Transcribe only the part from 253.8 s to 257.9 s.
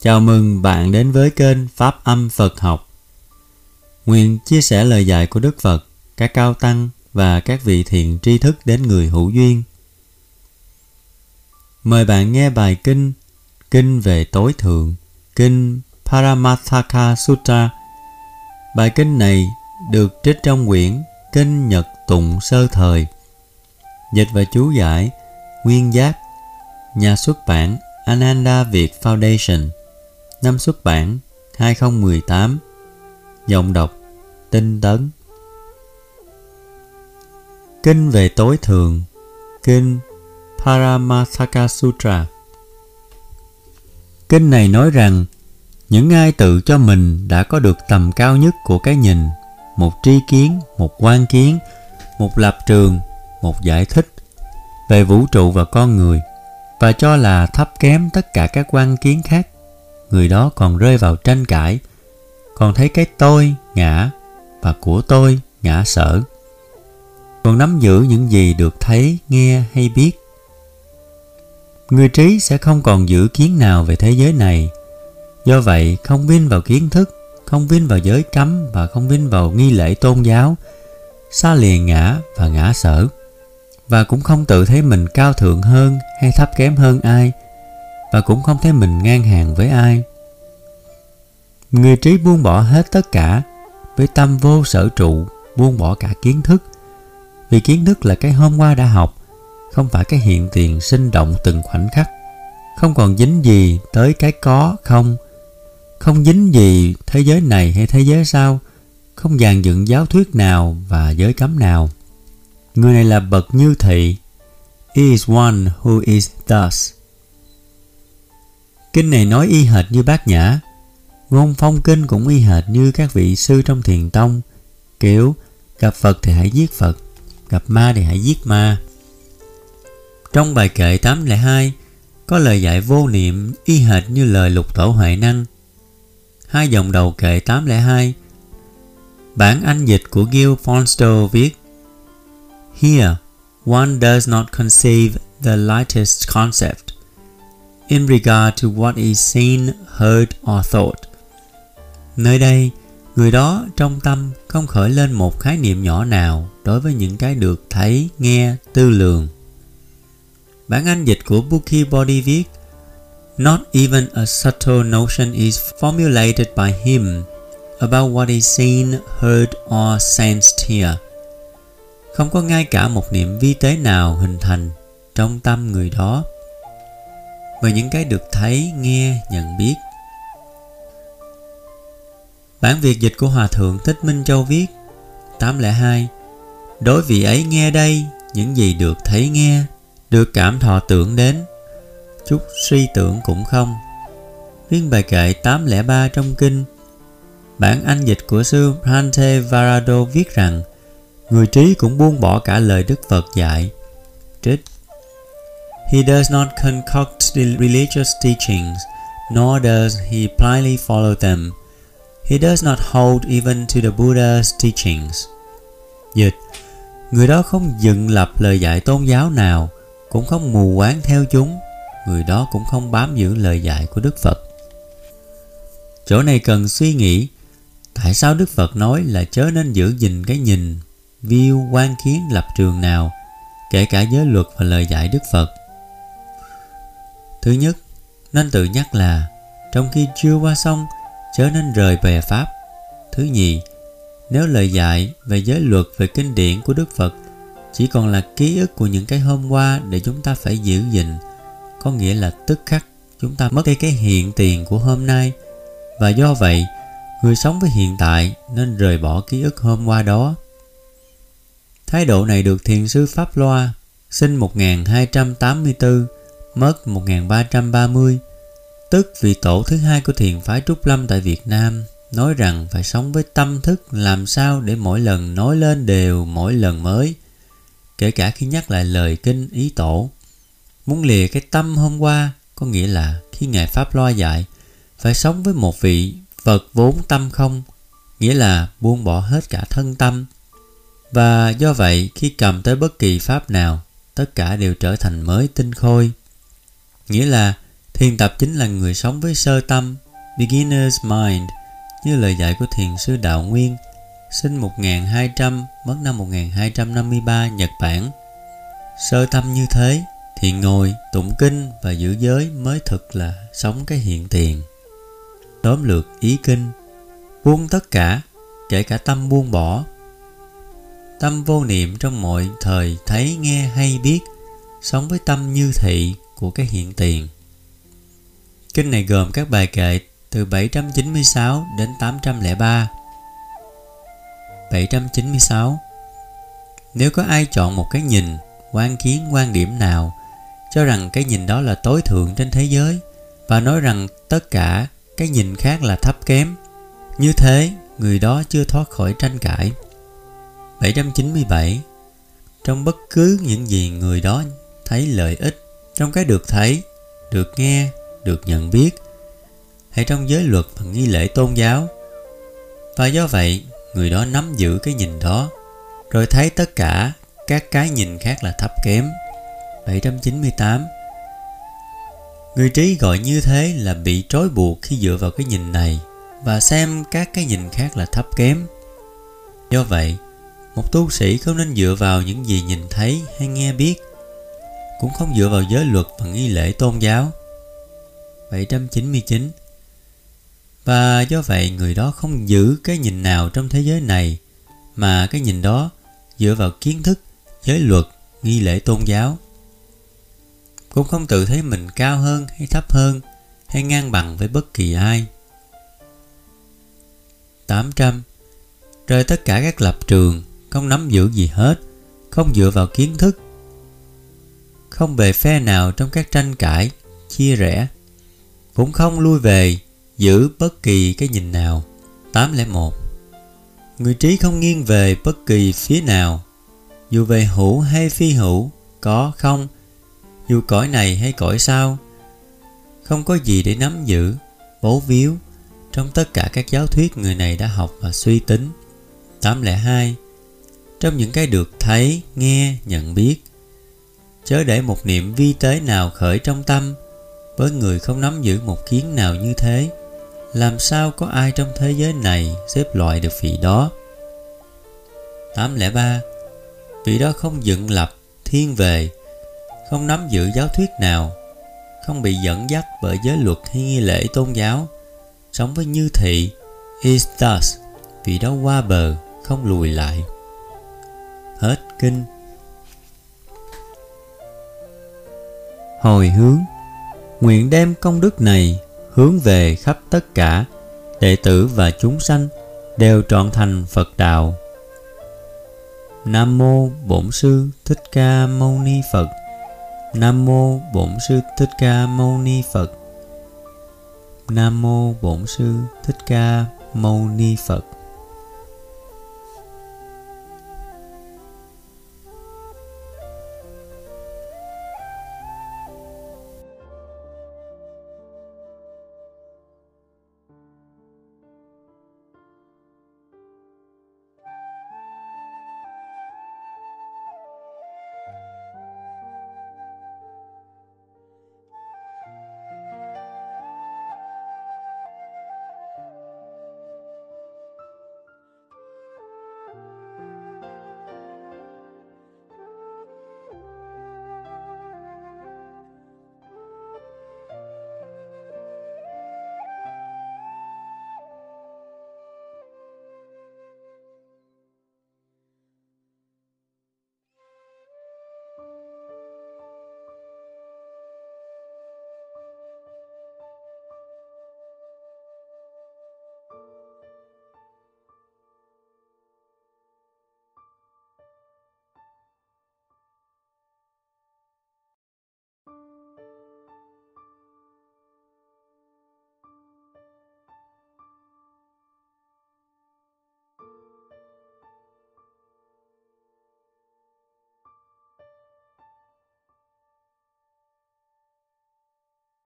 hiện tiền của hôm nay và do vậy người sống với